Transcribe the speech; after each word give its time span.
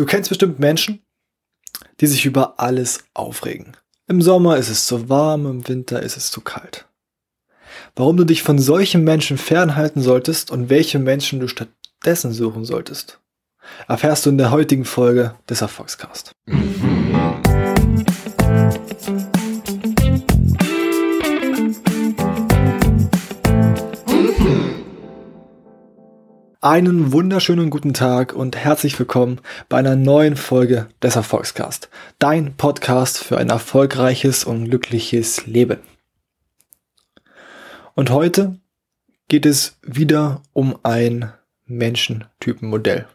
Du 0.00 0.06
kennst 0.06 0.30
bestimmt 0.30 0.58
Menschen, 0.58 1.02
die 2.00 2.06
sich 2.06 2.24
über 2.24 2.58
alles 2.58 3.04
aufregen. 3.12 3.76
Im 4.08 4.22
Sommer 4.22 4.56
ist 4.56 4.70
es 4.70 4.86
zu 4.86 5.10
warm, 5.10 5.44
im 5.44 5.68
Winter 5.68 6.02
ist 6.02 6.16
es 6.16 6.30
zu 6.30 6.40
kalt. 6.40 6.88
Warum 7.96 8.16
du 8.16 8.24
dich 8.24 8.42
von 8.42 8.58
solchen 8.58 9.04
Menschen 9.04 9.36
fernhalten 9.36 10.00
solltest 10.00 10.50
und 10.50 10.70
welche 10.70 10.98
Menschen 10.98 11.38
du 11.38 11.48
stattdessen 11.48 12.32
suchen 12.32 12.64
solltest, 12.64 13.20
erfährst 13.88 14.24
du 14.24 14.30
in 14.30 14.38
der 14.38 14.50
heutigen 14.50 14.86
Folge 14.86 15.34
des 15.50 15.60
Erfolgscast. 15.60 16.32
Mhm. 16.46 17.39
Einen 26.62 27.10
wunderschönen 27.10 27.70
guten 27.70 27.94
Tag 27.94 28.34
und 28.34 28.54
herzlich 28.54 28.98
willkommen 28.98 29.40
bei 29.70 29.78
einer 29.78 29.96
neuen 29.96 30.36
Folge 30.36 30.90
des 31.02 31.16
Erfolgscast. 31.16 31.88
Dein 32.18 32.54
Podcast 32.54 33.16
für 33.16 33.38
ein 33.38 33.48
erfolgreiches 33.48 34.44
und 34.44 34.66
glückliches 34.66 35.46
Leben. 35.46 35.78
Und 37.94 38.10
heute 38.10 38.60
geht 39.28 39.46
es 39.46 39.78
wieder 39.80 40.42
um 40.52 40.78
ein 40.82 41.32
Menschentypenmodell. 41.64 43.08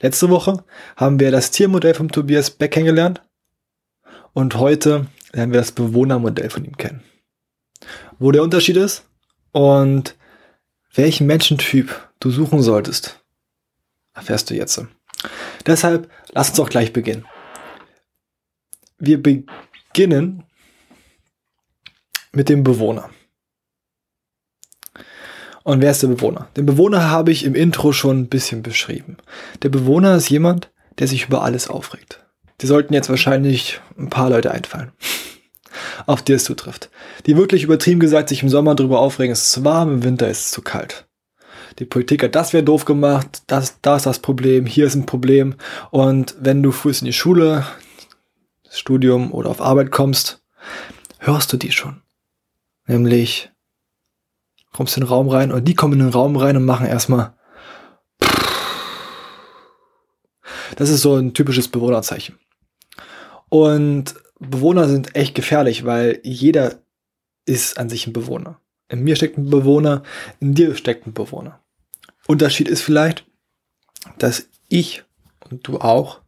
Letzte 0.00 0.30
Woche 0.30 0.62
haben 0.94 1.18
wir 1.18 1.32
das 1.32 1.50
Tiermodell 1.50 1.94
von 1.94 2.08
Tobias 2.08 2.50
Beck 2.52 2.70
kennengelernt 2.70 3.20
und 4.32 4.54
heute 4.54 5.08
lernen 5.32 5.50
wir 5.50 5.58
das 5.58 5.72
Bewohnermodell 5.72 6.50
von 6.50 6.64
ihm 6.64 6.76
kennen. 6.76 7.02
Wo 8.20 8.30
der 8.30 8.44
Unterschied 8.44 8.76
ist 8.76 9.08
und 9.50 10.14
welchen 10.94 11.26
Menschentyp 11.26 12.08
du 12.20 12.30
suchen 12.30 12.62
solltest, 12.62 13.22
erfährst 14.14 14.50
du 14.50 14.54
jetzt. 14.54 14.80
Deshalb 15.66 16.10
lass 16.32 16.50
uns 16.50 16.60
auch 16.60 16.68
gleich 16.68 16.92
beginnen. 16.92 17.24
Wir 18.98 19.22
beginnen 19.22 20.44
mit 22.32 22.48
dem 22.48 22.64
Bewohner. 22.64 23.10
Und 25.62 25.82
wer 25.82 25.90
ist 25.90 26.02
der 26.02 26.08
Bewohner? 26.08 26.48
Den 26.56 26.66
Bewohner 26.66 27.10
habe 27.10 27.32
ich 27.32 27.44
im 27.44 27.54
Intro 27.54 27.92
schon 27.92 28.20
ein 28.20 28.28
bisschen 28.28 28.62
beschrieben. 28.62 29.18
Der 29.62 29.68
Bewohner 29.68 30.16
ist 30.16 30.30
jemand, 30.30 30.70
der 30.98 31.06
sich 31.06 31.26
über 31.26 31.42
alles 31.42 31.68
aufregt. 31.68 32.24
Die 32.60 32.66
sollten 32.66 32.94
jetzt 32.94 33.08
wahrscheinlich 33.08 33.80
ein 33.98 34.10
paar 34.10 34.30
Leute 34.30 34.50
einfallen 34.50 34.92
auf 36.06 36.22
die 36.22 36.32
es 36.32 36.44
zutrifft. 36.44 36.90
Die 37.26 37.36
wirklich 37.36 37.62
übertrieben 37.62 38.00
gesagt 38.00 38.28
sich 38.28 38.42
im 38.42 38.48
Sommer 38.48 38.74
darüber 38.74 39.00
aufregen, 39.00 39.32
es 39.32 39.56
ist 39.56 39.64
warm, 39.64 39.94
im 39.94 40.04
Winter 40.04 40.28
ist 40.28 40.46
es 40.46 40.50
zu 40.50 40.62
kalt. 40.62 41.06
Die 41.78 41.84
Politik 41.84 42.22
hat 42.22 42.34
das 42.34 42.52
wäre 42.52 42.64
doof 42.64 42.84
gemacht, 42.84 43.42
das, 43.46 43.80
da 43.80 43.96
ist 43.96 44.06
das 44.06 44.18
Problem, 44.18 44.66
hier 44.66 44.86
ist 44.86 44.94
ein 44.94 45.06
Problem. 45.06 45.54
Und 45.90 46.34
wenn 46.40 46.62
du 46.62 46.72
früh 46.72 46.92
in 46.92 47.06
die 47.06 47.12
Schule, 47.12 47.64
das 48.64 48.78
Studium 48.78 49.32
oder 49.32 49.50
auf 49.50 49.60
Arbeit 49.60 49.90
kommst, 49.90 50.42
hörst 51.18 51.52
du 51.52 51.56
die 51.56 51.72
schon. 51.72 52.02
Nämlich, 52.86 53.50
kommst 54.72 54.96
in 54.96 55.02
den 55.02 55.08
Raum 55.08 55.28
rein 55.28 55.52
und 55.52 55.66
die 55.66 55.74
kommen 55.74 55.94
in 55.94 56.00
den 56.00 56.08
Raum 56.08 56.36
rein 56.36 56.56
und 56.56 56.64
machen 56.64 56.86
erstmal. 56.86 57.34
Das 60.76 60.88
ist 60.88 61.02
so 61.02 61.16
ein 61.16 61.34
typisches 61.34 61.68
Bewohnerzeichen. 61.68 62.38
Und 63.48 64.14
Bewohner 64.40 64.88
sind 64.88 65.14
echt 65.14 65.34
gefährlich, 65.34 65.84
weil 65.84 66.20
jeder 66.22 66.82
ist 67.44 67.78
an 67.78 67.88
sich 67.88 68.06
ein 68.06 68.12
Bewohner. 68.12 68.58
In 68.88 69.04
mir 69.04 69.14
steckt 69.14 69.38
ein 69.38 69.50
Bewohner, 69.50 70.02
in 70.40 70.54
dir 70.54 70.74
steckt 70.74 71.06
ein 71.06 71.12
Bewohner. 71.12 71.60
Unterschied 72.26 72.68
ist 72.68 72.82
vielleicht, 72.82 73.24
dass 74.18 74.48
ich 74.68 75.04
und 75.48 75.66
du 75.66 75.78
auch, 75.78 76.20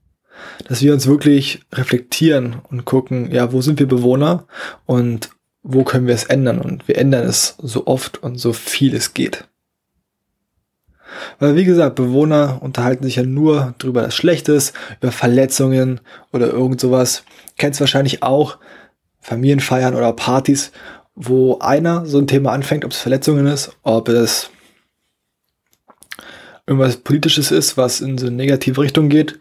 dass 0.69 0.83
wir 0.83 0.93
uns 0.93 1.07
wirklich 1.07 1.61
reflektieren 1.73 2.61
und 2.71 2.85
gucken, 2.85 3.31
ja, 3.31 3.53
wo 3.53 3.63
sind 3.63 3.79
wir 3.79 3.89
Bewohner 3.89 4.47
und 4.87 5.31
wo 5.63 5.85
können 5.85 6.07
wir 6.07 6.15
es 6.15 6.25
ändern? 6.25 6.61
Und 6.61 6.89
wir 6.89 6.99
ändern 6.99 7.27
es 7.27 7.57
so 7.63 7.87
oft 7.87 8.23
und 8.23 8.37
so 8.39 8.53
viel 8.53 8.95
es 8.95 9.15
geht. 9.15 9.49
Weil 11.39 11.57
wie 11.57 11.65
gesagt, 11.65 11.97
Bewohner 11.97 12.59
unterhalten 12.61 13.05
sich 13.05 13.17
ja 13.17 13.23
nur 13.23 13.75
darüber, 13.79 14.03
dass 14.03 14.15
Schlechtes, 14.15 14.73
über 15.01 15.13
Verletzungen 15.13 16.01
oder 16.33 16.49
irgend 16.49 16.81
sowas. 16.81 17.25
Kennst 17.59 17.81
wahrscheinlich 17.81 18.23
auch 18.23 18.59
Familienfeiern 19.21 19.95
oder 19.95 20.13
Partys, 20.13 20.73
wo 21.15 21.59
einer 21.59 22.07
so 22.07 22.19
ein 22.19 22.27
Thema 22.27 22.53
anfängt, 22.53 22.85
ob 22.85 22.93
es 22.93 22.99
Verletzungen 22.99 23.47
ist, 23.47 23.77
ob 23.83 24.09
es 24.09 24.51
irgendwas 26.67 26.97
Politisches 26.99 27.51
ist, 27.51 27.77
was 27.77 28.01
in 28.01 28.19
so 28.19 28.27
eine 28.27 28.37
negative 28.37 28.81
Richtung 28.81 29.09
geht. 29.09 29.39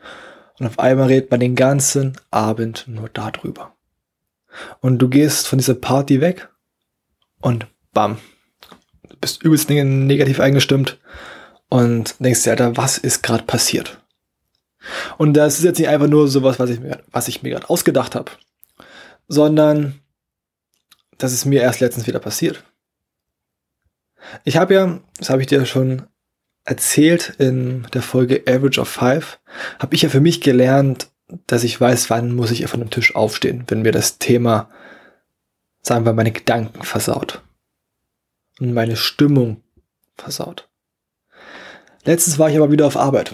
Und 0.59 0.67
auf 0.67 0.79
einmal 0.79 1.07
redet 1.07 1.31
man 1.31 1.39
den 1.39 1.55
ganzen 1.55 2.17
Abend 2.29 2.85
nur 2.87 3.09
darüber. 3.09 3.73
Und 4.81 4.99
du 4.99 5.07
gehst 5.07 5.47
von 5.47 5.57
dieser 5.57 5.75
Party 5.75 6.21
weg 6.21 6.49
und 7.41 7.67
bam, 7.93 8.17
du 9.09 9.15
bist 9.19 9.41
übelst 9.43 9.69
negativ 9.69 10.39
eingestimmt 10.39 10.99
und 11.71 12.15
denkst 12.19 12.43
dir, 12.43 12.51
Alter, 12.51 12.75
was 12.75 12.97
ist 12.97 13.23
gerade 13.23 13.45
passiert? 13.45 14.01
Und 15.17 15.35
das 15.35 15.57
ist 15.57 15.63
jetzt 15.63 15.79
nicht 15.79 15.87
einfach 15.87 16.09
nur 16.09 16.27
sowas, 16.27 16.59
was 16.59 16.69
ich 16.69 16.81
mir, 16.81 17.01
was 17.11 17.29
ich 17.29 17.43
mir 17.43 17.51
gerade 17.51 17.69
ausgedacht 17.69 18.13
habe, 18.13 18.29
sondern 19.29 20.01
das 21.17 21.31
ist 21.31 21.45
mir 21.45 21.61
erst 21.61 21.79
letztens 21.79 22.07
wieder 22.07 22.19
passiert. 22.19 22.65
Ich 24.43 24.57
habe 24.57 24.73
ja, 24.73 24.99
das 25.17 25.29
habe 25.29 25.41
ich 25.41 25.47
dir 25.47 25.65
schon 25.65 26.03
erzählt 26.65 27.35
in 27.37 27.87
der 27.93 28.01
Folge 28.01 28.43
Average 28.47 28.81
of 28.81 28.89
Five, 28.89 29.39
habe 29.79 29.95
ich 29.95 30.01
ja 30.01 30.09
für 30.09 30.19
mich 30.19 30.41
gelernt, 30.41 31.09
dass 31.47 31.63
ich 31.63 31.79
weiß, 31.79 32.09
wann 32.09 32.35
muss 32.35 32.51
ich 32.51 32.67
von 32.67 32.81
dem 32.81 32.89
Tisch 32.89 33.15
aufstehen, 33.15 33.63
wenn 33.67 33.81
mir 33.81 33.93
das 33.93 34.17
Thema, 34.17 34.69
sagen 35.81 36.05
wir, 36.05 36.11
meine 36.11 36.33
Gedanken 36.33 36.83
versaut 36.83 37.41
und 38.59 38.73
meine 38.73 38.97
Stimmung 38.97 39.63
versaut. 40.17 40.67
Letztens 42.03 42.39
war 42.39 42.49
ich 42.49 42.57
aber 42.57 42.71
wieder 42.71 42.87
auf 42.87 42.97
Arbeit. 42.97 43.33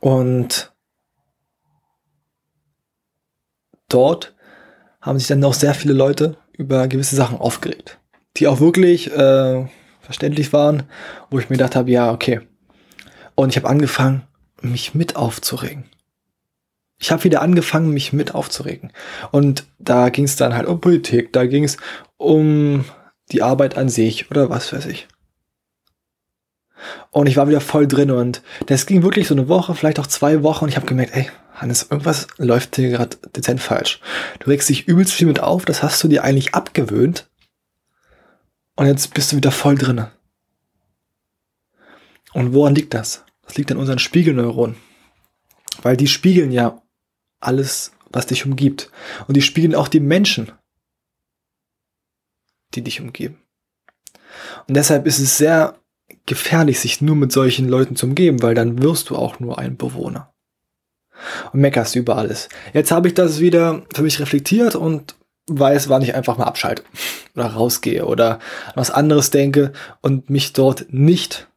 Und 0.00 0.72
dort 3.88 4.34
haben 5.00 5.18
sich 5.18 5.28
dann 5.28 5.40
noch 5.40 5.54
sehr 5.54 5.74
viele 5.74 5.94
Leute 5.94 6.38
über 6.52 6.88
gewisse 6.88 7.16
Sachen 7.16 7.38
aufgeregt, 7.38 7.98
die 8.36 8.48
auch 8.48 8.60
wirklich 8.60 9.10
äh, 9.12 9.66
verständlich 10.00 10.52
waren, 10.52 10.84
wo 11.30 11.38
ich 11.38 11.48
mir 11.48 11.56
gedacht 11.56 11.76
habe, 11.76 11.90
ja, 11.90 12.12
okay. 12.12 12.40
Und 13.34 13.50
ich 13.50 13.56
habe 13.56 13.68
angefangen, 13.68 14.22
mich 14.62 14.94
mit 14.94 15.16
aufzuregen. 15.16 15.84
Ich 16.98 17.10
habe 17.10 17.24
wieder 17.24 17.42
angefangen, 17.42 17.92
mich 17.92 18.12
mit 18.12 18.34
aufzuregen. 18.34 18.90
Und 19.30 19.66
da 19.78 20.08
ging 20.08 20.24
es 20.24 20.36
dann 20.36 20.54
halt 20.54 20.66
um 20.66 20.80
Politik, 20.80 21.32
da 21.32 21.44
ging 21.46 21.64
es 21.64 21.76
um 22.16 22.84
die 23.32 23.42
Arbeit 23.42 23.76
an 23.76 23.88
sich 23.88 24.30
oder 24.30 24.48
was 24.48 24.72
weiß 24.72 24.86
ich. 24.86 25.06
Und 27.10 27.26
ich 27.26 27.36
war 27.36 27.48
wieder 27.48 27.60
voll 27.60 27.86
drin 27.86 28.10
und 28.10 28.42
das 28.66 28.86
ging 28.86 29.02
wirklich 29.02 29.28
so 29.28 29.34
eine 29.34 29.48
Woche, 29.48 29.74
vielleicht 29.74 29.98
auch 29.98 30.06
zwei 30.06 30.42
Wochen 30.42 30.64
und 30.64 30.68
ich 30.70 30.76
habe 30.76 30.86
gemerkt, 30.86 31.14
ey, 31.14 31.30
Hannes, 31.54 31.86
irgendwas 31.90 32.26
läuft 32.36 32.76
hier 32.76 32.90
gerade 32.90 33.16
dezent 33.34 33.60
falsch. 33.60 34.00
Du 34.40 34.50
regst 34.50 34.68
dich 34.68 34.86
übelst 34.86 35.12
viel 35.12 35.26
mit 35.26 35.40
auf, 35.40 35.64
das 35.64 35.82
hast 35.82 36.02
du 36.04 36.08
dir 36.08 36.22
eigentlich 36.22 36.54
abgewöhnt. 36.54 37.28
Und 38.76 38.86
jetzt 38.86 39.14
bist 39.14 39.32
du 39.32 39.36
wieder 39.36 39.50
voll 39.50 39.76
drin. 39.76 40.06
Und 42.34 42.52
woran 42.52 42.74
liegt 42.74 42.92
das? 42.92 43.24
Das 43.42 43.56
liegt 43.56 43.72
an 43.72 43.78
unseren 43.78 43.98
Spiegelneuronen. 43.98 44.76
Weil 45.80 45.96
die 45.96 46.08
spiegeln 46.08 46.52
ja 46.52 46.82
alles, 47.40 47.92
was 48.10 48.26
dich 48.26 48.44
umgibt. 48.44 48.90
Und 49.26 49.36
die 49.36 49.42
spiegeln 49.42 49.74
auch 49.74 49.88
die 49.88 50.00
Menschen, 50.00 50.52
die 52.74 52.82
dich 52.82 53.00
umgeben. 53.00 53.40
Und 54.68 54.76
deshalb 54.76 55.06
ist 55.06 55.18
es 55.18 55.38
sehr 55.38 55.78
gefährlich, 56.26 56.80
sich 56.80 57.00
nur 57.00 57.16
mit 57.16 57.32
solchen 57.32 57.68
Leuten 57.68 57.96
zu 57.96 58.06
umgeben, 58.06 58.42
weil 58.42 58.54
dann 58.54 58.82
wirst 58.82 59.10
du 59.10 59.16
auch 59.16 59.40
nur 59.40 59.58
ein 59.58 59.76
Bewohner. 59.76 60.32
Und 61.52 61.60
meckerst 61.60 61.96
über 61.96 62.16
alles. 62.16 62.48
Jetzt 62.74 62.90
habe 62.90 63.08
ich 63.08 63.14
das 63.14 63.40
wieder 63.40 63.82
für 63.94 64.02
mich 64.02 64.20
reflektiert 64.20 64.74
und 64.74 65.16
weiß, 65.48 65.88
wann 65.88 66.02
ich 66.02 66.14
einfach 66.14 66.36
mal 66.36 66.44
abschalte 66.44 66.82
oder 67.34 67.46
rausgehe 67.46 68.04
oder 68.04 68.40
was 68.74 68.90
anderes 68.90 69.30
denke 69.30 69.72
und 70.02 70.28
mich 70.28 70.52
dort 70.52 70.92
nicht 70.92 71.48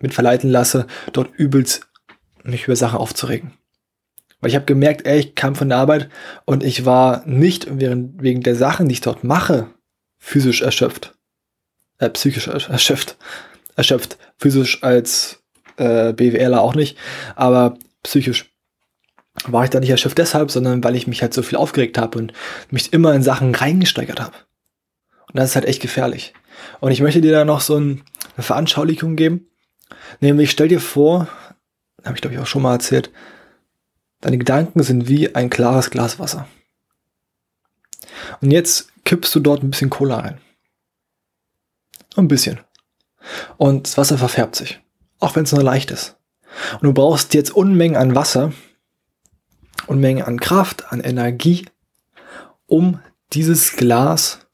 mit 0.00 0.14
verleiten 0.14 0.48
lasse, 0.48 0.86
dort 1.12 1.34
übelst 1.36 1.88
mich 2.44 2.64
über 2.64 2.76
Sachen 2.76 3.00
aufzuregen. 3.00 3.52
Weil 4.40 4.50
ich 4.50 4.54
habe 4.54 4.64
gemerkt, 4.64 5.06
ey, 5.06 5.18
ich 5.18 5.34
kam 5.34 5.56
von 5.56 5.68
der 5.68 5.78
Arbeit 5.78 6.08
und 6.44 6.62
ich 6.62 6.84
war 6.84 7.26
nicht 7.26 7.66
wegen 7.80 8.42
der 8.42 8.54
Sachen, 8.54 8.88
die 8.88 8.92
ich 8.92 9.00
dort 9.00 9.24
mache, 9.24 9.68
physisch 10.18 10.62
erschöpft 10.62 11.17
äh, 11.98 12.10
psychisch 12.10 12.48
erschöpft, 12.48 13.16
erschöpft, 13.76 14.18
physisch 14.38 14.82
als 14.82 15.42
äh, 15.76 16.12
BWLer 16.12 16.60
auch 16.60 16.74
nicht, 16.74 16.96
aber 17.36 17.76
psychisch 18.02 18.52
war 19.46 19.64
ich 19.64 19.70
da 19.70 19.78
nicht 19.78 19.90
erschöpft 19.90 20.18
deshalb, 20.18 20.50
sondern 20.50 20.82
weil 20.82 20.96
ich 20.96 21.06
mich 21.06 21.22
halt 21.22 21.32
so 21.32 21.42
viel 21.42 21.58
aufgeregt 21.58 21.96
habe 21.98 22.18
und 22.18 22.32
mich 22.70 22.92
immer 22.92 23.14
in 23.14 23.22
Sachen 23.22 23.54
reingesteigert 23.54 24.20
habe. 24.20 24.34
Und 25.28 25.36
das 25.36 25.50
ist 25.50 25.54
halt 25.54 25.66
echt 25.66 25.80
gefährlich. 25.80 26.34
Und 26.80 26.90
ich 26.90 27.00
möchte 27.00 27.20
dir 27.20 27.30
da 27.30 27.44
noch 27.44 27.60
so 27.60 27.76
ein, 27.76 28.02
eine 28.36 28.42
Veranschaulichung 28.42 29.14
geben, 29.14 29.48
Nämlich 30.20 30.50
stell 30.50 30.68
dir 30.68 30.80
vor, 30.80 31.28
habe 32.04 32.14
ich 32.14 32.20
glaube 32.20 32.34
ich 32.34 32.40
auch 32.40 32.46
schon 32.46 32.62
mal 32.62 32.74
erzählt, 32.74 33.10
deine 34.20 34.38
Gedanken 34.38 34.82
sind 34.82 35.08
wie 35.08 35.34
ein 35.34 35.50
klares 35.50 35.90
Glas 35.90 36.18
Wasser. 36.18 36.48
Und 38.40 38.50
jetzt 38.50 38.92
kippst 39.04 39.34
du 39.34 39.40
dort 39.40 39.62
ein 39.62 39.70
bisschen 39.70 39.90
Cola 39.90 40.20
rein. 40.20 40.40
Ein 42.18 42.26
bisschen. 42.26 42.58
Und 43.58 43.86
das 43.86 43.96
Wasser 43.96 44.18
verfärbt 44.18 44.56
sich. 44.56 44.80
Auch 45.20 45.36
wenn 45.36 45.44
es 45.44 45.52
nur 45.52 45.62
leicht 45.62 45.92
ist. 45.92 46.16
Und 46.74 46.82
du 46.82 46.92
brauchst 46.92 47.32
jetzt 47.32 47.52
Unmengen 47.52 47.96
an 47.96 48.16
Wasser, 48.16 48.52
Unmengen 49.86 50.24
an 50.24 50.40
Kraft, 50.40 50.92
an 50.92 50.98
Energie, 51.00 51.66
um 52.66 52.98
dieses 53.32 53.76
Glas 53.76 54.48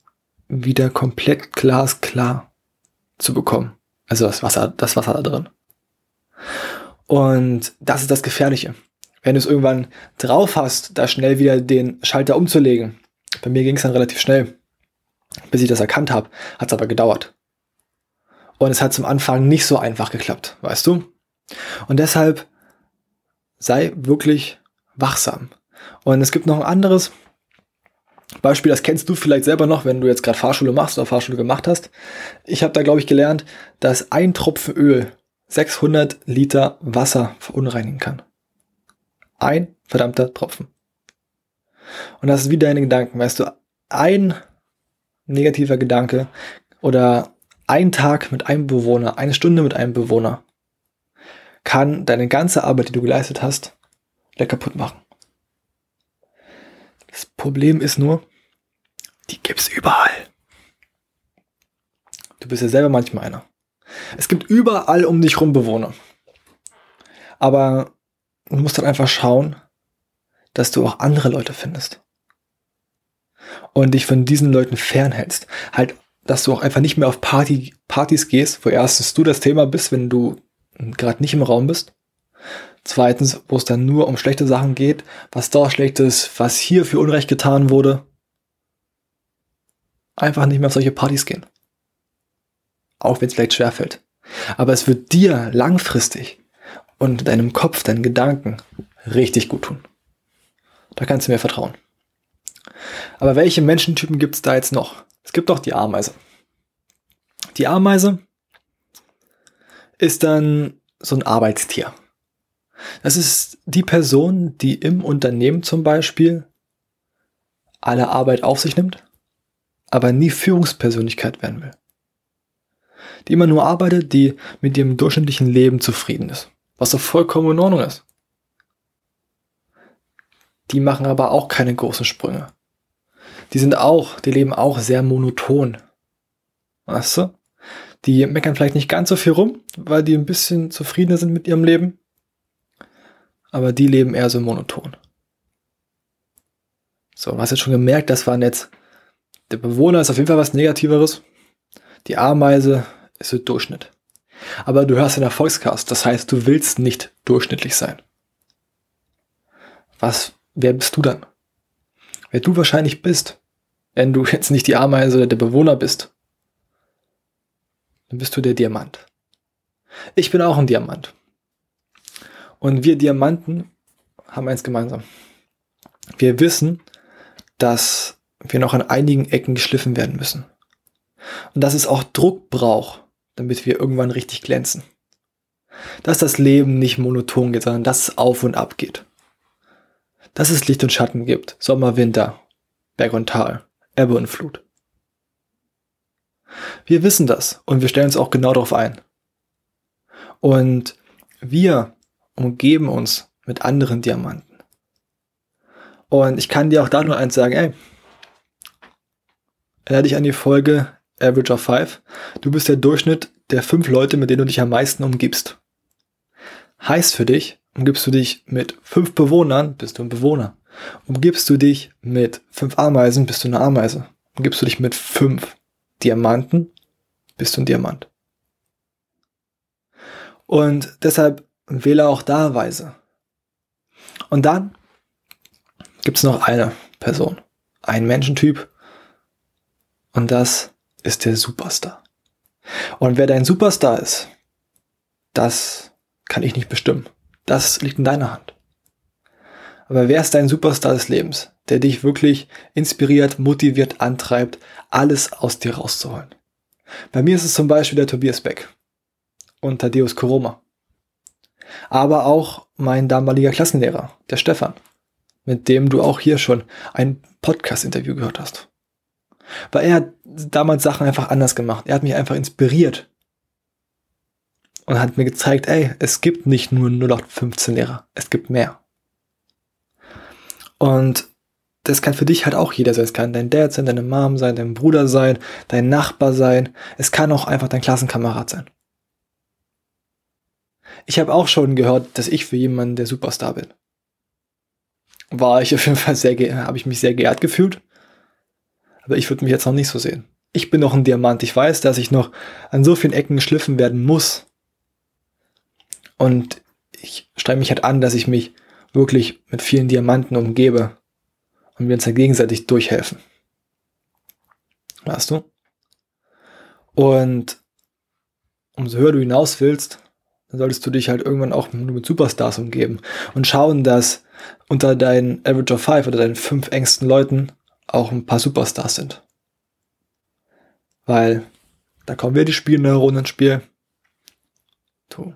wieder 0.49 0.91
komplett 0.91 1.53
glasklar 1.53 2.53
zu 3.17 3.33
bekommen. 3.33 3.73
Also 4.09 4.27
das 4.27 4.43
Wasser, 4.43 4.69
das 4.77 4.95
Wasser 4.97 5.15
da 5.15 5.23
drin. 5.23 5.49
Und 7.07 7.73
das 7.81 8.03
ist 8.03 8.11
das 8.11 8.23
Gefährliche. 8.23 8.75
Wenn 9.23 9.37
du 9.37 9.39
es 9.39 9.47
irgendwann 9.47 9.87
drauf 10.19 10.57
hast, 10.57 10.99
da 10.99 11.09
schnell 11.09 11.39
wieder 11.39 11.63
den 11.63 11.99
Schalter 12.03 12.37
umzulegen. 12.37 13.01
Bei 13.41 13.49
mir 13.49 13.63
ging 13.63 13.77
es 13.77 13.83
dann 13.83 13.93
relativ 13.93 14.21
schnell. 14.21 14.59
Bis 15.51 15.63
ich 15.63 15.69
das 15.69 15.81
erkannt 15.81 16.11
habe, 16.11 16.29
hat 16.59 16.69
es 16.69 16.75
aber 16.75 16.87
gedauert. 16.87 17.35
Und 18.59 18.71
es 18.71 18.81
hat 18.81 18.93
zum 18.93 19.05
Anfang 19.05 19.49
nicht 19.49 19.67
so 19.67 19.79
einfach 19.79 20.11
geklappt, 20.11 20.57
weißt 20.61 20.87
du? 20.87 21.05
Und 21.89 21.99
deshalb 21.99 22.47
sei 23.59 23.93
wirklich 23.97 24.61
wachsam. 24.95 25.51
Und 26.05 26.21
es 26.21 26.33
gibt 26.33 26.47
noch 26.47 26.57
ein 26.57 26.63
anderes 26.63 27.13
Beispiel, 28.43 28.71
das 28.71 28.83
kennst 28.83 29.09
du 29.09 29.15
vielleicht 29.15 29.45
selber 29.45 29.67
noch, 29.67 29.85
wenn 29.85 30.01
du 30.01 30.07
jetzt 30.07 30.23
gerade 30.23 30.39
Fahrschule 30.39 30.73
machst 30.73 30.99
oder 30.99 31.07
Fahrschule 31.07 31.37
gemacht 31.37 31.69
hast. 31.69 31.91
Ich 32.45 32.63
habe 32.63 32.73
da, 32.73 32.83
glaube 32.83 33.01
ich, 33.01 33.07
gelernt, 33.07 33.45
dass 33.81 34.11
ein 34.13 34.35
Tropfen 34.35 34.75
Öl 34.75 35.13
600 35.49 36.19
Liter 36.25 36.79
Wasser 36.81 37.37
verunreinigen 37.39 37.99
kann. 37.99 38.23
Ein 39.39 39.77
verdammter 39.87 40.33
Tropfen. 40.33 40.69
Und 42.21 42.29
das 42.29 42.43
ist 42.43 42.51
wie 42.51 42.59
deine 42.59 42.81
Gedanken, 42.81 43.19
weißt 43.19 43.41
du, 43.41 43.57
ein 43.89 44.35
negativer 45.27 45.77
Gedanke 45.77 46.27
oder 46.81 47.34
ein 47.67 47.93
Tag 47.93 48.33
mit 48.33 48.47
einem 48.47 48.67
Bewohner, 48.67 49.19
eine 49.19 49.35
Stunde 49.35 49.63
mit 49.63 49.75
einem 49.75 49.93
Bewohner 49.93 50.45
kann 51.65 52.05
deine 52.05 52.29
ganze 52.29 52.65
Arbeit, 52.65 52.89
die 52.89 52.93
du 52.93 53.03
geleistet 53.03 53.43
hast, 53.43 53.77
wieder 54.33 54.47
kaputt 54.47 54.77
machen. 54.77 55.01
Das 57.09 57.27
Problem 57.27 57.81
ist 57.81 57.99
nur, 57.99 58.27
die 59.31 59.43
gibt's 59.43 59.69
überall. 59.69 60.29
Du 62.41 62.49
bist 62.49 62.63
ja 62.63 62.69
selber 62.69 62.91
manchmal 62.91 63.25
einer. 63.25 63.47
Es 64.19 64.29
gibt 64.29 64.45
überall 64.45 65.05
um 65.05 65.23
dich 65.23 65.41
rum 65.41 65.53
Bewohner. 65.53 65.95
Aber 67.39 67.93
du 68.47 68.57
musst 68.57 68.77
dann 68.77 68.85
einfach 68.85 69.09
schauen, 69.09 69.57
dass 70.53 70.71
du 70.71 70.87
auch 70.87 70.99
andere 70.99 71.29
Leute 71.29 71.53
findest. 71.53 72.03
Und 73.73 73.93
dich 73.93 74.07
von 74.07 74.25
diesen 74.25 74.53
Leuten 74.53 74.77
fernhältst. 74.77 75.47
Halt, 75.73 75.95
dass 76.25 76.45
du 76.45 76.53
auch 76.53 76.63
einfach 76.63 76.81
nicht 76.81 76.97
mehr 76.97 77.09
auf 77.09 77.21
Party, 77.21 77.75
Partys 77.89 78.29
gehst, 78.29 78.65
wo 78.65 78.71
erstens 78.71 79.15
du 79.15 79.23
das 79.25 79.41
Thema 79.41 79.67
bist, 79.67 79.93
wenn 79.93 80.09
du 80.09 80.37
gerade 80.79 81.23
nicht 81.23 81.35
im 81.35 81.43
Raum 81.43 81.67
bist. 81.67 81.95
Zweitens, 82.83 83.41
wo 83.49 83.57
es 83.57 83.65
dann 83.65 83.87
nur 83.87 84.09
um 84.09 84.17
schlechte 84.17 84.47
Sachen 84.47 84.75
geht, 84.75 85.05
was 85.33 85.51
da 85.51 85.71
schlecht 85.71 86.01
ist, 86.01 86.39
was 86.39 86.59
hier 86.59 86.85
für 86.85 86.99
Unrecht 86.99 87.29
getan 87.29 87.71
wurde. 87.71 88.07
Einfach 90.17 90.47
nicht 90.47 90.59
mehr 90.59 90.67
auf 90.67 90.75
solche 90.75 90.93
Partys 90.93 91.25
gehen. 91.25 91.47
Auch 92.99 93.21
wenn 93.21 93.29
es 93.29 93.35
vielleicht 93.35 93.55
schwerfällt. 93.55 94.03
Aber 94.57 94.73
es 94.73 94.87
wird 94.87 95.13
dir 95.13 95.51
langfristig 95.53 96.43
und 96.99 97.27
deinem 97.27 97.53
Kopf, 97.53 97.83
deinen 97.83 98.03
Gedanken 98.03 98.59
richtig 99.07 99.49
gut 99.49 99.63
tun. 99.63 99.85
Da 100.95 101.05
kannst 101.05 101.27
du 101.27 101.33
mir 101.33 101.39
vertrauen. 101.39 101.75
Aber 103.19 103.37
welche 103.37 103.63
Menschentypen 103.63 104.19
gibt 104.19 104.37
es 104.37 104.43
da 104.43 104.55
jetzt 104.55 104.73
noch? 104.73 105.05
Es 105.25 105.33
gibt 105.33 105.49
doch 105.49 105.59
die 105.59 105.73
Ameise. 105.73 106.15
Die 107.57 107.67
Ameise 107.67 108.19
ist 109.99 110.23
dann 110.23 110.81
so 111.01 111.17
ein 111.17 111.23
Arbeitstier. 111.23 111.95
Das 113.03 113.17
ist 113.17 113.59
die 113.65 113.83
Person, 113.83 114.59
die 114.59 114.75
im 114.75 115.05
Unternehmen 115.05 115.63
zum 115.63 115.83
Beispiel 115.83 116.47
alle 117.81 118.09
Arbeit 118.09 118.43
auf 118.43 118.61
sich 118.61 118.77
nimmt, 118.77 119.05
aber 119.91 120.13
nie 120.13 120.31
Führungspersönlichkeit 120.31 121.43
werden 121.43 121.63
will. 121.63 121.71
Die 123.29 123.33
immer 123.33 123.47
nur 123.47 123.65
arbeitet, 123.65 124.13
die 124.13 124.37
mit 124.61 124.77
ihrem 124.77 124.97
durchschnittlichen 124.97 125.47
Leben 125.47 125.81
zufrieden 125.81 126.31
ist, 126.31 126.51
was 126.77 126.91
doch 126.91 127.01
vollkommen 127.01 127.53
in 127.53 127.59
Ordnung 127.59 127.81
ist. 127.81 128.05
Die 130.71 130.81
machen 130.81 131.07
aber 131.07 131.31
auch 131.31 131.49
keine 131.49 131.75
großen 131.75 132.05
Sprünge. 132.05 132.54
Die 133.53 133.59
sind 133.59 133.77
auch, 133.77 134.21
die 134.21 134.31
leben 134.31 134.53
auch 134.53 134.79
sehr 134.79 135.03
monoton. 135.03 135.77
Weißt 136.87 137.19
du? 137.19 137.35
Die 138.05 138.27
meckern 138.27 138.55
vielleicht 138.55 138.75
nicht 138.75 138.89
ganz 138.89 139.09
so 139.09 139.17
viel 139.17 139.33
rum, 139.33 139.61
weil 139.77 140.03
die 140.03 140.15
ein 140.15 140.27
bisschen 140.27 140.71
zufriedener 140.71 141.17
sind 141.17 141.33
mit 141.33 141.47
ihrem 141.47 141.65
Leben 141.65 141.99
aber 143.55 143.73
die 143.73 143.87
leben 143.87 144.15
eher 144.15 144.29
so 144.31 144.41
monoton. 144.41 144.97
So, 147.15 147.31
du 147.31 147.39
hast 147.39 147.53
jetzt 147.53 147.61
schon 147.61 147.73
gemerkt, 147.73 148.11
das 148.11 148.27
waren 148.27 148.43
jetzt, 148.43 148.69
der 149.53 149.59
Bewohner 149.59 150.01
ist 150.01 150.11
auf 150.11 150.17
jeden 150.17 150.27
Fall 150.27 150.39
was 150.39 150.55
Negativeres. 150.55 151.23
Die 152.09 152.19
Ameise 152.19 152.85
ist 153.21 153.31
so 153.31 153.39
Durchschnitt. 153.39 153.93
Aber 154.65 154.85
du 154.85 154.97
hörst 154.97 155.19
den 155.19 155.23
Erfolgscast, 155.23 155.89
das 155.89 156.05
heißt, 156.05 156.33
du 156.33 156.47
willst 156.47 156.81
nicht 156.81 157.15
durchschnittlich 157.25 157.77
sein. 157.77 158.03
Was, 160.01 160.33
wer 160.55 160.73
bist 160.73 160.97
du 160.97 161.03
dann? 161.03 161.25
Wer 162.35 162.41
du 162.41 162.57
wahrscheinlich 162.57 163.01
bist, 163.01 163.41
wenn 163.95 164.13
du 164.13 164.25
jetzt 164.25 164.51
nicht 164.51 164.67
die 164.67 164.75
Ameise 164.75 165.19
oder 165.19 165.29
der 165.29 165.37
Bewohner 165.37 165.77
bist, 165.77 166.13
dann 168.09 168.19
bist 168.19 168.37
du 168.37 168.41
der 168.41 168.55
Diamant. 168.55 169.07
Ich 170.17 170.33
bin 170.33 170.43
auch 170.43 170.59
ein 170.59 170.67
Diamant. 170.67 171.15
Und 172.59 172.83
wir 172.83 172.99
Diamanten 172.99 173.71
haben 174.27 174.49
eins 174.49 174.65
gemeinsam. 174.65 175.05
Wir 176.19 176.41
wissen, 176.41 176.83
dass 177.59 178.19
wir 178.41 178.59
noch 178.59 178.75
an 178.75 178.83
einigen 178.83 179.27
Ecken 179.27 179.55
geschliffen 179.55 179.97
werden 179.97 180.17
müssen. 180.17 180.45
Und 181.55 181.61
dass 181.63 181.75
es 181.75 181.87
auch 181.87 182.03
Druck 182.03 182.51
braucht, 182.51 183.05
damit 183.37 183.65
wir 183.65 183.79
irgendwann 183.79 184.11
richtig 184.11 184.43
glänzen. 184.43 184.83
Dass 186.03 186.19
das 186.19 186.39
Leben 186.39 186.81
nicht 186.81 186.99
monoton 186.99 187.53
geht, 187.53 187.63
sondern 187.63 187.85
dass 187.85 188.09
es 188.09 188.19
auf 188.19 188.43
und 188.43 188.57
ab 188.57 188.77
geht. 188.77 189.05
Dass 190.35 190.51
es 190.51 190.67
Licht 190.67 190.83
und 190.83 190.93
Schatten 190.93 191.25
gibt, 191.27 191.57
Sommer, 191.59 191.97
Winter, 191.97 192.41
Berg 192.97 193.13
und 193.13 193.29
Tal, 193.29 193.65
Ebbe 193.97 194.15
und 194.15 194.27
Flut. 194.27 194.65
Wir 196.87 197.03
wissen 197.03 197.27
das 197.27 197.63
und 197.67 197.81
wir 197.81 197.89
stellen 197.89 198.07
uns 198.07 198.17
auch 198.17 198.31
genau 198.31 198.53
darauf 198.53 198.73
ein. 198.73 199.01
Und 200.41 200.97
wir 201.41 201.97
umgeben 202.37 202.89
uns 202.89 203.31
mit 203.47 203.63
anderen 203.63 204.03
Diamanten. 204.03 204.59
Und 206.09 206.39
ich 206.39 206.49
kann 206.49 206.71
dir 206.71 206.83
auch 206.83 206.89
da 206.89 207.03
nur 207.03 207.17
eins 207.17 207.35
sagen, 207.35 207.55
ey, 207.55 207.73
erinnere 209.85 210.03
dich 210.05 210.17
an 210.17 210.23
die 210.23 210.33
Folge 210.33 210.97
Average 211.21 211.53
of 211.53 211.63
Five. 211.63 212.03
Du 212.41 212.51
bist 212.51 212.69
der 212.69 212.77
Durchschnitt 212.77 213.31
der 213.51 213.63
fünf 213.63 213.89
Leute, 213.89 214.17
mit 214.17 214.31
denen 214.31 214.39
du 214.39 214.45
dich 214.45 214.61
am 214.61 214.69
meisten 214.69 215.05
umgibst. 215.05 215.59
Heißt 216.83 217.15
für 217.15 217.27
dich, 217.27 217.59
umgibst 217.77 218.07
du 218.07 218.11
dich 218.11 218.45
mit 218.47 218.79
fünf 218.83 219.15
Bewohnern, 219.15 219.77
bist 219.77 219.99
du 219.99 220.03
ein 220.03 220.09
Bewohner. 220.09 220.57
Umgibst 221.07 221.49
du 221.49 221.57
dich 221.57 221.93
mit 222.03 222.41
fünf 222.51 222.79
Ameisen, 222.79 223.27
bist 223.27 223.45
du 223.45 223.49
eine 223.49 223.61
Ameise. 223.61 224.09
Umgibst 224.37 224.61
du 224.61 224.67
dich 224.67 224.81
mit 224.81 224.95
fünf 224.95 225.57
Diamanten, 226.03 226.73
bist 227.37 227.57
du 227.57 227.63
ein 227.63 227.67
Diamant. 227.67 228.09
Und 230.47 230.99
deshalb 231.03 231.47
wähle 231.67 232.09
auch 232.09 232.23
da 232.23 232.55
weise. 232.55 232.95
Und 234.31 234.43
dann 234.43 234.77
gibt 236.03 236.19
es 236.19 236.23
noch 236.23 236.43
eine 236.43 236.73
Person, 237.01 237.41
ein 237.83 238.07
Menschentyp 238.07 238.69
und 240.13 240.31
das 240.31 240.73
ist 241.03 241.25
der 241.25 241.37
Superstar. 241.37 242.03
Und 242.99 243.17
wer 243.17 243.27
dein 243.27 243.45
Superstar 243.45 243.99
ist, 244.01 244.29
das 245.33 245.93
kann 246.27 246.43
ich 246.43 246.55
nicht 246.55 246.69
bestimmen. 246.69 247.09
Das 247.47 247.81
liegt 247.83 247.99
in 247.99 248.05
deiner 248.05 248.33
Hand. 248.33 248.55
Aber 249.87 250.09
wer 250.09 250.21
ist 250.21 250.35
dein 250.35 250.49
Superstar 250.49 250.95
des 250.95 251.09
Lebens, 251.09 251.53
der 251.69 251.79
dich 251.79 252.03
wirklich 252.03 252.49
inspiriert, 252.73 253.39
motiviert, 253.39 254.01
antreibt, 254.01 254.59
alles 254.91 255.33
aus 255.33 255.59
dir 255.59 255.77
rauszuholen? 255.77 256.35
Bei 257.13 257.23
mir 257.23 257.37
ist 257.37 257.45
es 257.45 257.55
zum 257.55 257.69
Beispiel 257.69 257.97
der 257.97 258.07
Tobias 258.07 258.41
Beck 258.41 258.69
und 259.61 259.81
Thaddeus 259.81 260.17
Koroma 260.17 260.61
aber 261.91 262.27
auch 262.27 262.67
mein 262.77 263.09
damaliger 263.09 263.51
Klassenlehrer, 263.51 264.13
der 264.31 264.37
Stefan, 264.37 264.75
mit 265.45 265.69
dem 265.69 265.89
du 265.89 266.03
auch 266.03 266.21
hier 266.21 266.39
schon 266.39 266.65
ein 266.93 267.23
Podcast-Interview 267.43 268.15
gehört 268.15 268.41
hast. 268.41 268.69
Weil 269.73 269.87
er 269.87 269.95
hat 269.95 270.13
damals 270.25 270.83
Sachen 270.83 271.07
einfach 271.07 271.29
anders 271.29 271.55
gemacht. 271.55 271.87
Er 271.87 271.97
hat 271.97 272.03
mich 272.03 272.15
einfach 272.15 272.35
inspiriert. 272.35 273.11
Und 274.87 274.99
hat 274.99 275.17
mir 275.17 275.25
gezeigt, 275.25 275.67
ey, 275.67 275.95
es 275.99 276.21
gibt 276.21 276.47
nicht 276.47 276.73
nur 276.73 276.89
0815 276.89 277.75
Lehrer, 277.75 278.09
es 278.15 278.31
gibt 278.31 278.51
mehr. 278.51 278.81
Und 280.79 281.29
das 281.85 282.01
kann 282.01 282.15
für 282.15 282.25
dich 282.25 282.47
halt 282.47 282.55
auch 282.55 282.73
jeder 282.73 282.95
sein. 282.95 283.05
Es 283.05 283.13
kann 283.13 283.33
dein 283.33 283.51
Dad 283.51 283.73
sein, 283.73 283.87
deine 283.87 284.03
Mom 284.03 284.39
sein, 284.39 284.57
dein 284.57 284.75
Bruder 284.75 285.07
sein, 285.07 285.39
dein 285.69 285.89
Nachbar 285.89 286.33
sein. 286.33 286.75
Es 286.97 287.13
kann 287.13 287.31
auch 287.31 287.47
einfach 287.47 287.69
dein 287.69 287.83
Klassenkamerad 287.83 288.51
sein. 288.51 288.71
Ich 291.07 291.19
habe 291.19 291.33
auch 291.33 291.49
schon 291.49 291.77
gehört, 291.77 292.17
dass 292.17 292.29
ich 292.29 292.47
für 292.47 292.57
jemanden 292.57 292.97
der 292.97 293.07
Superstar 293.07 293.55
bin. 293.55 293.67
War 295.31 295.61
ich 295.61 295.75
auf 295.75 295.85
jeden 295.87 295.97
Fall 295.97 296.17
sehr, 296.17 296.67
habe 296.67 296.79
ich 296.79 296.87
mich 296.87 297.01
sehr 297.01 297.15
geehrt 297.15 297.41
gefühlt. 297.41 297.81
Aber 299.03 299.19
ich 299.19 299.29
würde 299.29 299.45
mich 299.45 299.53
jetzt 299.53 299.67
noch 299.67 299.73
nicht 299.75 299.89
so 299.89 299.99
sehen. 299.99 300.25
Ich 300.53 300.71
bin 300.71 300.81
noch 300.81 300.95
ein 300.95 301.05
Diamant. 301.05 301.43
Ich 301.43 301.55
weiß, 301.55 301.83
dass 301.83 301.99
ich 301.99 302.11
noch 302.11 302.31
an 302.71 302.85
so 302.85 302.95
vielen 302.95 303.13
Ecken 303.13 303.37
geschliffen 303.37 303.79
werden 303.79 304.05
muss. 304.05 304.47
Und 306.17 306.63
ich 306.93 307.31
strebe 307.37 307.59
mich 307.59 307.71
halt 307.71 307.85
an, 307.85 308.01
dass 308.01 308.15
ich 308.15 308.27
mich 308.27 308.55
wirklich 308.93 309.43
mit 309.49 309.63
vielen 309.63 309.89
Diamanten 309.89 310.37
umgebe 310.37 310.97
und 311.79 311.89
wir 311.89 311.95
uns 311.95 312.07
halt 312.07 312.17
gegenseitig 312.17 312.67
durchhelfen. 312.67 313.19
Weißt 315.05 315.31
du? 315.31 315.45
Und 316.95 317.61
umso 318.77 318.99
höher 318.99 319.13
du 319.13 319.19
hinaus 319.19 319.61
willst, 319.61 319.99
dann 320.49 320.59
solltest 320.59 320.87
du 320.87 320.91
dich 320.91 321.09
halt 321.09 321.23
irgendwann 321.23 321.53
auch 321.53 321.73
nur 321.73 321.95
mit 321.97 322.07
Superstars 322.07 322.59
umgeben 322.59 323.01
und 323.35 323.47
schauen, 323.47 323.83
dass 323.83 324.25
unter 324.69 324.95
deinen 324.95 325.45
Average 325.45 325.75
of 325.75 325.83
Five 325.83 326.07
oder 326.07 326.19
deinen 326.19 326.37
fünf 326.37 326.69
engsten 326.69 327.09
Leuten 327.09 327.53
auch 327.87 328.13
ein 328.13 328.27
paar 328.27 328.39
Superstars 328.39 328.95
sind. 328.95 329.23
Weil 331.05 331.45
da 332.07 332.15
kommen 332.15 332.35
wir 332.35 332.45
die 332.45 332.53
Spielneuronen 332.53 333.21
ins 333.21 333.29
Spiel. 333.29 333.63
Du 335.09 335.35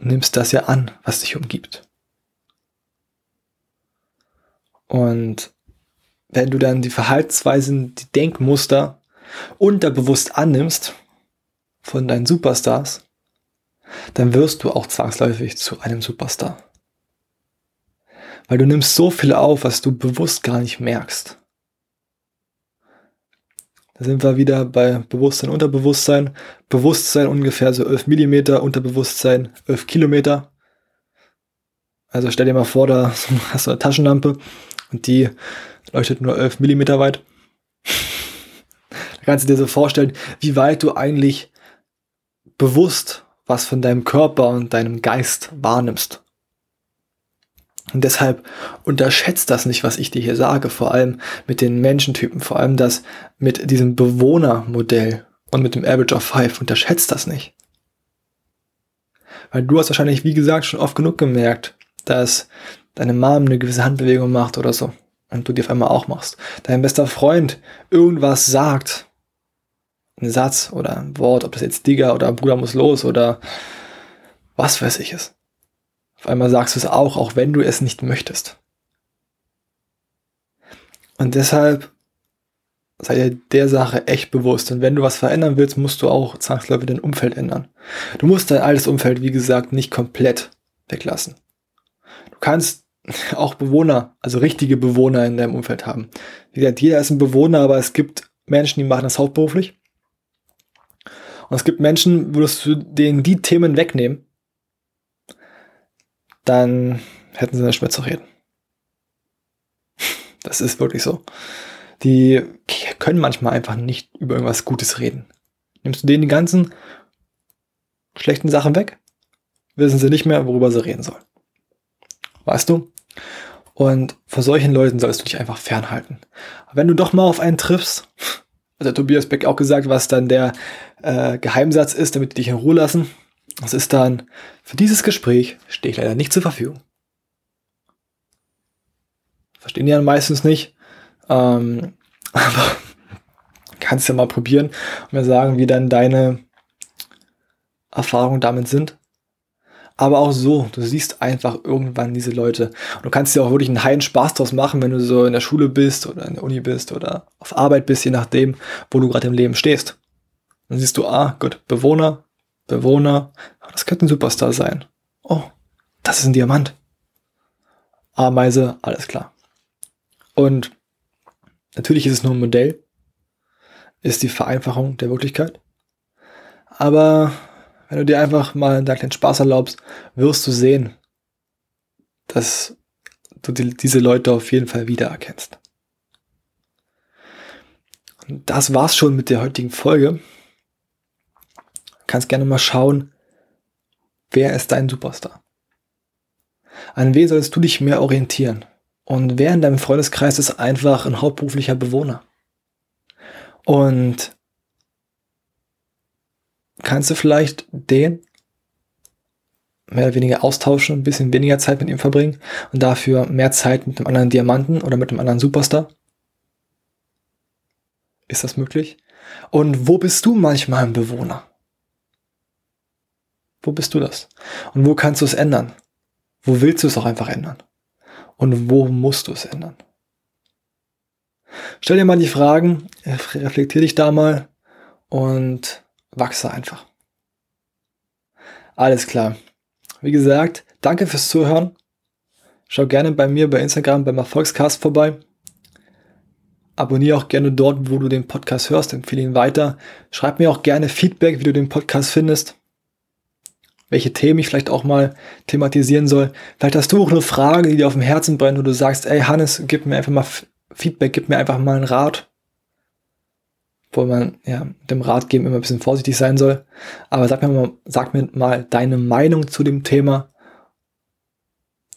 nimmst 0.00 0.36
das 0.36 0.52
ja 0.52 0.64
an, 0.64 0.90
was 1.04 1.20
dich 1.20 1.36
umgibt. 1.36 1.88
Und 4.88 5.52
wenn 6.28 6.50
du 6.50 6.58
dann 6.58 6.82
die 6.82 6.90
Verhaltensweisen, 6.90 7.94
die 7.94 8.06
Denkmuster 8.06 9.00
unterbewusst 9.58 10.36
annimmst 10.36 10.94
von 11.82 12.08
deinen 12.08 12.26
Superstars, 12.26 13.04
dann 14.14 14.34
wirst 14.34 14.62
du 14.62 14.70
auch 14.70 14.86
zwangsläufig 14.86 15.56
zu 15.56 15.80
einem 15.80 16.02
Superstar. 16.02 16.62
Weil 18.48 18.58
du 18.58 18.66
nimmst 18.66 18.94
so 18.94 19.10
viel 19.10 19.32
auf, 19.32 19.64
was 19.64 19.80
du 19.80 19.96
bewusst 19.96 20.42
gar 20.42 20.60
nicht 20.60 20.80
merkst. 20.80 21.39
Da 24.00 24.06
sind 24.06 24.22
wir 24.22 24.38
wieder 24.38 24.64
bei 24.64 25.04
Bewusstsein, 25.10 25.50
Unterbewusstsein. 25.50 26.30
Bewusstsein 26.70 27.26
ungefähr 27.26 27.74
so 27.74 27.84
11 27.84 28.06
Millimeter, 28.06 28.62
Unterbewusstsein 28.62 29.52
11 29.66 29.86
Kilometer. 29.86 30.50
Also 32.08 32.30
stell 32.30 32.46
dir 32.46 32.54
mal 32.54 32.64
vor, 32.64 32.86
da 32.86 33.12
hast 33.52 33.66
du 33.66 33.72
eine 33.72 33.78
Taschenlampe 33.78 34.38
und 34.90 35.06
die 35.06 35.28
leuchtet 35.92 36.22
nur 36.22 36.38
11 36.38 36.60
Millimeter 36.60 36.98
weit. 36.98 37.22
da 38.88 39.22
kannst 39.26 39.44
du 39.44 39.52
dir 39.52 39.58
so 39.58 39.66
vorstellen, 39.66 40.14
wie 40.40 40.56
weit 40.56 40.82
du 40.82 40.96
eigentlich 40.96 41.52
bewusst 42.56 43.26
was 43.44 43.66
von 43.66 43.82
deinem 43.82 44.04
Körper 44.04 44.48
und 44.48 44.72
deinem 44.72 45.02
Geist 45.02 45.50
wahrnimmst. 45.60 46.24
Und 47.92 48.02
deshalb 48.02 48.44
unterschätzt 48.84 49.50
das 49.50 49.66
nicht, 49.66 49.84
was 49.84 49.98
ich 49.98 50.10
dir 50.10 50.22
hier 50.22 50.36
sage, 50.36 50.70
vor 50.70 50.92
allem 50.92 51.20
mit 51.46 51.60
den 51.60 51.80
Menschentypen, 51.80 52.40
vor 52.40 52.58
allem 52.58 52.76
das 52.76 53.02
mit 53.38 53.70
diesem 53.70 53.96
Bewohnermodell 53.96 55.26
und 55.50 55.62
mit 55.62 55.74
dem 55.74 55.84
Average 55.84 56.14
of 56.14 56.22
Five, 56.22 56.60
unterschätzt 56.60 57.10
das 57.10 57.26
nicht. 57.26 57.54
Weil 59.50 59.62
du 59.62 59.78
hast 59.78 59.90
wahrscheinlich, 59.90 60.24
wie 60.24 60.34
gesagt, 60.34 60.66
schon 60.66 60.80
oft 60.80 60.94
genug 60.94 61.18
gemerkt, 61.18 61.74
dass 62.04 62.48
deine 62.94 63.12
Mom 63.12 63.46
eine 63.46 63.58
gewisse 63.58 63.84
Handbewegung 63.84 64.30
macht 64.30 64.58
oder 64.58 64.72
so 64.72 64.92
und 65.30 65.48
du 65.48 65.52
die 65.52 65.62
auf 65.62 65.70
einmal 65.70 65.88
auch 65.88 66.08
machst. 66.08 66.36
Dein 66.64 66.82
bester 66.82 67.06
Freund 67.06 67.58
irgendwas 67.90 68.46
sagt, 68.46 69.06
ein 70.20 70.30
Satz 70.30 70.70
oder 70.72 70.96
ein 70.98 71.16
Wort, 71.18 71.44
ob 71.44 71.52
das 71.52 71.62
jetzt 71.62 71.86
Digger 71.86 72.14
oder 72.14 72.32
Bruder 72.32 72.56
muss 72.56 72.74
los 72.74 73.04
oder 73.04 73.40
was 74.56 74.82
weiß 74.82 74.98
ich 74.98 75.12
es. 75.12 75.34
Auf 76.20 76.26
einmal 76.26 76.50
sagst 76.50 76.76
du 76.76 76.80
es 76.80 76.86
auch, 76.86 77.16
auch 77.16 77.36
wenn 77.36 77.52
du 77.52 77.60
es 77.60 77.80
nicht 77.80 78.02
möchtest. 78.02 78.58
Und 81.18 81.34
deshalb 81.34 81.90
sei 82.98 83.14
dir 83.14 83.38
der 83.52 83.68
Sache 83.68 84.06
echt 84.06 84.30
bewusst. 84.30 84.70
Und 84.70 84.82
wenn 84.82 84.94
du 84.94 85.02
was 85.02 85.16
verändern 85.16 85.56
willst, 85.56 85.78
musst 85.78 86.02
du 86.02 86.08
auch 86.08 86.38
zwangsläufig 86.38 86.86
dein 86.86 87.00
Umfeld 87.00 87.36
ändern. 87.36 87.68
Du 88.18 88.26
musst 88.26 88.50
dein 88.50 88.60
altes 88.60 88.86
Umfeld, 88.86 89.22
wie 89.22 89.30
gesagt, 89.30 89.72
nicht 89.72 89.90
komplett 89.90 90.50
weglassen. 90.88 91.34
Du 92.30 92.38
kannst 92.40 92.84
auch 93.34 93.54
Bewohner, 93.54 94.16
also 94.20 94.38
richtige 94.38 94.76
Bewohner 94.76 95.24
in 95.24 95.36
deinem 95.36 95.54
Umfeld 95.54 95.86
haben. 95.86 96.10
Wie 96.52 96.60
gesagt, 96.60 96.80
jeder 96.80 96.98
ist 96.98 97.10
ein 97.10 97.18
Bewohner, 97.18 97.60
aber 97.60 97.78
es 97.78 97.92
gibt 97.92 98.30
Menschen, 98.46 98.80
die 98.80 98.88
machen 98.88 99.04
das 99.04 99.18
hauptberuflich. 99.18 99.78
Und 101.48 101.56
es 101.56 101.64
gibt 101.64 101.80
Menschen, 101.80 102.34
würdest 102.34 102.64
du 102.64 102.74
denen 102.74 103.22
die 103.22 103.42
Themen 103.42 103.76
wegnehmen, 103.76 104.26
dann 106.50 107.00
hätten 107.34 107.56
sie 107.56 107.62
nicht 107.62 107.80
mehr 107.80 107.90
zu 107.90 108.02
reden. 108.02 108.24
Das 110.42 110.60
ist 110.60 110.80
wirklich 110.80 111.04
so. 111.04 111.22
Die 112.02 112.42
können 112.98 113.20
manchmal 113.20 113.52
einfach 113.52 113.76
nicht 113.76 114.16
über 114.16 114.34
irgendwas 114.34 114.64
Gutes 114.64 114.98
reden. 114.98 115.26
Nimmst 115.84 116.02
du 116.02 116.08
denen 116.08 116.22
die 116.22 116.28
ganzen 116.28 116.74
schlechten 118.16 118.48
Sachen 118.48 118.74
weg, 118.74 118.98
wissen 119.76 120.00
sie 120.00 120.10
nicht 120.10 120.26
mehr, 120.26 120.44
worüber 120.44 120.72
sie 120.72 120.84
reden 120.84 121.04
sollen. 121.04 121.22
Weißt 122.46 122.68
du? 122.68 122.90
Und 123.74 124.16
vor 124.26 124.42
solchen 124.42 124.72
Leuten 124.72 124.98
sollst 124.98 125.20
du 125.20 125.24
dich 125.24 125.38
einfach 125.38 125.56
fernhalten. 125.56 126.18
Wenn 126.72 126.88
du 126.88 126.94
doch 126.94 127.12
mal 127.12 127.22
auf 127.22 127.38
einen 127.38 127.58
triffst, 127.58 128.08
also 128.80 128.90
Tobias 128.90 129.26
Beck 129.26 129.44
auch 129.44 129.56
gesagt, 129.56 129.88
was 129.88 130.08
dann 130.08 130.28
der 130.28 130.52
äh, 131.00 131.38
Geheimsatz 131.38 131.94
ist, 131.94 132.16
damit 132.16 132.32
die 132.32 132.36
dich 132.36 132.48
in 132.48 132.56
Ruhe 132.56 132.74
lassen, 132.74 133.08
das 133.60 133.74
ist 133.74 133.92
dann, 133.92 134.28
für 134.62 134.76
dieses 134.76 135.02
Gespräch 135.02 135.58
stehe 135.68 135.90
ich 135.90 135.98
leider 135.98 136.14
nicht 136.14 136.32
zur 136.32 136.42
Verfügung. 136.42 136.80
Verstehen 139.58 139.86
die 139.86 139.92
ja 139.92 140.00
meistens 140.00 140.44
nicht. 140.44 140.74
Ähm, 141.28 141.94
aber 142.32 142.76
kannst 143.80 144.08
ja 144.08 144.14
mal 144.14 144.28
probieren 144.28 144.66
und 144.66 145.12
mir 145.12 145.24
sagen, 145.24 145.58
wie 145.58 145.66
dann 145.66 145.88
deine 145.88 146.38
Erfahrungen 147.90 148.40
damit 148.40 148.68
sind. 148.68 148.96
Aber 149.96 150.18
auch 150.18 150.32
so, 150.32 150.68
du 150.72 150.80
siehst 150.80 151.20
einfach 151.20 151.58
irgendwann 151.62 152.14
diese 152.14 152.30
Leute. 152.30 152.70
Und 152.96 153.04
du 153.04 153.10
kannst 153.10 153.34
dir 153.34 153.42
auch 153.42 153.50
wirklich 153.50 153.68
einen 153.68 153.84
heilen 153.84 154.00
Spaß 154.00 154.32
draus 154.34 154.52
machen, 154.52 154.80
wenn 154.80 154.92
du 154.92 155.00
so 155.00 155.26
in 155.26 155.34
der 155.34 155.40
Schule 155.40 155.68
bist 155.68 156.06
oder 156.06 156.26
in 156.26 156.34
der 156.34 156.42
Uni 156.42 156.60
bist 156.60 156.92
oder 156.92 157.26
auf 157.38 157.54
Arbeit 157.56 157.84
bist, 157.84 158.04
je 158.06 158.10
nachdem, 158.10 158.54
wo 158.90 159.00
du 159.00 159.08
gerade 159.10 159.26
im 159.26 159.34
Leben 159.34 159.54
stehst. 159.54 159.98
Dann 160.68 160.78
siehst 160.78 160.96
du, 160.96 161.06
ah, 161.06 161.36
gut, 161.38 161.60
Bewohner, 161.68 162.24
Bewohner, 162.70 163.32
das 163.72 163.86
könnte 163.86 164.06
ein 164.06 164.08
Superstar 164.08 164.52
sein. 164.52 164.84
Oh, 165.22 165.42
das 166.02 166.20
ist 166.20 166.26
ein 166.26 166.32
Diamant. 166.32 166.76
Ameise, 168.12 168.78
alles 168.82 169.08
klar. 169.08 169.34
Und 170.34 170.72
natürlich 171.76 172.06
ist 172.06 172.14
es 172.14 172.22
nur 172.22 172.32
ein 172.32 172.40
Modell, 172.40 172.82
ist 174.00 174.22
die 174.22 174.28
Vereinfachung 174.28 174.96
der 174.96 175.10
Wirklichkeit. 175.10 175.60
Aber 176.66 177.32
wenn 177.88 177.98
du 177.98 178.04
dir 178.04 178.20
einfach 178.20 178.54
mal 178.54 178.82
da 178.84 178.94
kleinen 178.94 179.12
Spaß 179.12 179.40
erlaubst, 179.40 179.78
wirst 180.14 180.46
du 180.46 180.52
sehen, 180.52 180.94
dass 182.26 182.76
du 183.42 183.52
die, 183.52 183.70
diese 183.70 183.98
Leute 183.98 184.32
auf 184.32 184.52
jeden 184.52 184.66
Fall 184.66 184.86
wiedererkennst. 184.86 185.58
Und 188.28 188.48
das 188.48 188.72
war's 188.72 188.96
schon 188.96 189.16
mit 189.16 189.28
der 189.28 189.40
heutigen 189.40 189.70
Folge 189.70 190.20
kannst 192.10 192.28
gerne 192.28 192.44
mal 192.44 192.58
schauen, 192.58 193.12
wer 194.32 194.52
ist 194.54 194.72
dein 194.72 194.88
Superstar? 194.88 195.44
An 196.94 197.14
wen 197.14 197.28
solltest 197.28 197.54
du 197.54 197.60
dich 197.60 197.80
mehr 197.80 198.02
orientieren? 198.02 198.64
Und 199.04 199.38
wer 199.38 199.54
in 199.54 199.62
deinem 199.62 199.78
Freundeskreis 199.78 200.38
ist 200.40 200.58
einfach 200.58 201.06
ein 201.06 201.22
hauptberuflicher 201.22 201.76
Bewohner? 201.76 202.24
Und 203.64 204.36
kannst 206.82 207.10
du 207.10 207.14
vielleicht 207.14 207.66
den 207.70 208.22
mehr 209.88 210.06
oder 210.06 210.14
weniger 210.14 210.42
austauschen, 210.42 210.98
ein 210.98 211.04
bisschen 211.04 211.32
weniger 211.32 211.58
Zeit 211.58 211.80
mit 211.80 211.90
ihm 211.90 211.98
verbringen 211.98 212.40
und 212.72 212.82
dafür 212.82 213.26
mehr 213.26 213.52
Zeit 213.52 213.86
mit 213.86 213.98
einem 213.98 214.06
anderen 214.08 214.30
Diamanten 214.30 214.82
oder 214.82 214.96
mit 214.96 215.10
einem 215.10 215.20
anderen 215.20 215.38
Superstar? 215.38 215.88
Ist 218.26 218.42
das 218.42 218.56
möglich? 218.56 218.96
Und 219.50 219.86
wo 219.86 219.98
bist 219.98 220.26
du 220.26 220.34
manchmal 220.34 220.84
ein 220.84 220.92
Bewohner? 220.92 221.49
Wo 223.62 223.72
bist 223.72 223.94
du 223.94 224.00
das? 224.00 224.28
Und 224.74 224.86
wo 224.86 224.94
kannst 224.94 225.20
du 225.20 225.24
es 225.24 225.34
ändern? 225.34 225.72
Wo 226.42 226.60
willst 226.60 226.82
du 226.82 226.86
es 226.86 226.96
auch 226.96 227.04
einfach 227.04 227.28
ändern? 227.28 227.58
Und 228.36 228.70
wo 228.70 228.86
musst 228.86 229.28
du 229.28 229.32
es 229.32 229.44
ändern? 229.44 229.76
Stell 231.80 231.96
dir 231.96 232.04
mal 232.04 232.18
die 232.18 232.28
Fragen, 232.28 232.86
reflektier 233.04 233.82
dich 233.82 233.94
da 233.94 234.12
mal 234.12 234.48
und 235.08 235.82
wachse 236.12 236.50
einfach. 236.50 236.86
Alles 238.76 239.06
klar. 239.06 239.36
Wie 240.00 240.12
gesagt, 240.12 240.64
danke 240.80 241.06
fürs 241.06 241.28
Zuhören. 241.28 241.76
Schau 242.68 242.86
gerne 242.86 243.12
bei 243.12 243.28
mir 243.28 243.50
bei 243.50 243.60
Instagram 243.60 244.04
beim 244.04 244.18
Erfolgscast 244.18 244.80
vorbei. 244.80 245.18
Abonniere 246.76 247.18
auch 247.18 247.28
gerne 247.28 247.52
dort, 247.52 247.90
wo 247.90 247.98
du 247.98 248.08
den 248.08 248.26
Podcast 248.26 248.70
hörst, 248.70 248.94
empfehle 248.94 249.22
ihn 249.22 249.34
weiter. 249.34 249.76
Schreib 250.10 250.38
mir 250.38 250.50
auch 250.50 250.62
gerne 250.62 250.88
Feedback, 250.88 251.40
wie 251.40 251.44
du 251.44 251.52
den 251.52 251.68
Podcast 251.68 252.10
findest. 252.10 252.59
Welche 253.90 254.12
Themen 254.12 254.38
ich 254.38 254.48
vielleicht 254.48 254.70
auch 254.70 254.84
mal 254.84 255.14
thematisieren 255.46 256.08
soll. 256.08 256.32
Vielleicht 256.58 256.76
hast 256.76 256.92
du 256.92 257.02
auch 257.02 257.10
eine 257.10 257.22
Frage, 257.22 257.68
die 257.68 257.76
dir 257.76 257.86
auf 257.86 257.92
dem 257.92 258.02
Herzen 258.02 258.38
brennt, 258.38 258.58
wo 258.58 258.62
du 258.62 258.72
sagst, 258.72 259.06
ey 259.06 259.20
Hannes, 259.20 259.64
gib 259.66 259.84
mir 259.84 259.96
einfach 259.96 260.12
mal 260.12 260.24
Feedback, 260.72 261.12
gib 261.12 261.28
mir 261.28 261.38
einfach 261.38 261.58
mal 261.58 261.76
einen 261.76 261.84
Rat. 261.84 262.28
Wo 263.92 264.04
man 264.04 264.38
ja 264.44 264.64
mit 264.64 264.90
dem 264.90 265.02
Rat 265.02 265.28
geben 265.28 265.46
immer 265.46 265.56
ein 265.56 265.60
bisschen 265.60 265.80
vorsichtig 265.80 266.16
sein 266.16 266.38
soll. 266.38 266.64
Aber 267.10 267.26
sag 267.28 267.42
mir 267.42 267.48
mal, 267.48 267.72
sag 267.84 268.14
mir 268.14 268.28
mal 268.32 268.64
deine 268.70 268.96
Meinung 268.96 269.48
zu 269.48 269.64
dem 269.64 269.82
Thema. 269.82 270.30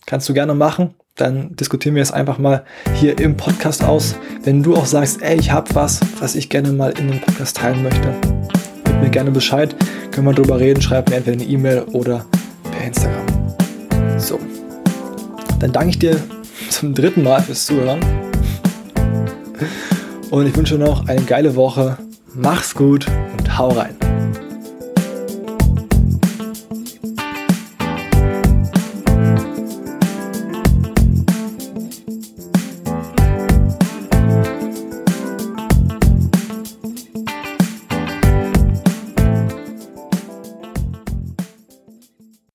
Kannst 0.05 0.27
du 0.27 0.33
gerne 0.33 0.55
machen 0.55 0.95
dann 1.15 1.55
diskutieren 1.55 1.95
wir 1.95 2.01
es 2.01 2.11
einfach 2.11 2.39
mal 2.39 2.65
hier 2.95 3.19
im 3.19 3.37
Podcast 3.37 3.83
aus. 3.83 4.15
Wenn 4.43 4.63
du 4.63 4.75
auch 4.75 4.85
sagst, 4.85 5.21
ey, 5.21 5.37
ich 5.37 5.51
habe 5.51 5.73
was, 5.75 5.99
was 6.19 6.35
ich 6.35 6.49
gerne 6.49 6.71
mal 6.71 6.91
in 6.97 7.07
den 7.07 7.21
Podcast 7.21 7.57
teilen 7.57 7.83
möchte, 7.83 8.13
mir 9.03 9.09
gerne 9.09 9.31
Bescheid, 9.31 9.75
können 10.11 10.27
wir 10.27 10.33
drüber 10.33 10.59
reden, 10.59 10.81
schreib 10.81 11.09
mir 11.09 11.17
entweder 11.17 11.41
eine 11.41 11.51
E-Mail 11.51 11.81
oder 11.91 12.25
per 12.71 12.87
Instagram. 12.87 13.25
So, 14.17 14.39
dann 15.59 15.71
danke 15.71 15.89
ich 15.89 15.99
dir 15.99 16.17
zum 16.69 16.93
dritten 16.93 17.23
Mal 17.23 17.41
fürs 17.41 17.65
Zuhören. 17.65 17.99
Und 20.29 20.47
ich 20.47 20.55
wünsche 20.55 20.75
noch 20.75 21.07
eine 21.07 21.21
geile 21.21 21.55
Woche. 21.55 21.97
Mach's 22.33 22.73
gut 22.73 23.05
und 23.37 23.57
hau 23.57 23.69
rein. 23.69 23.95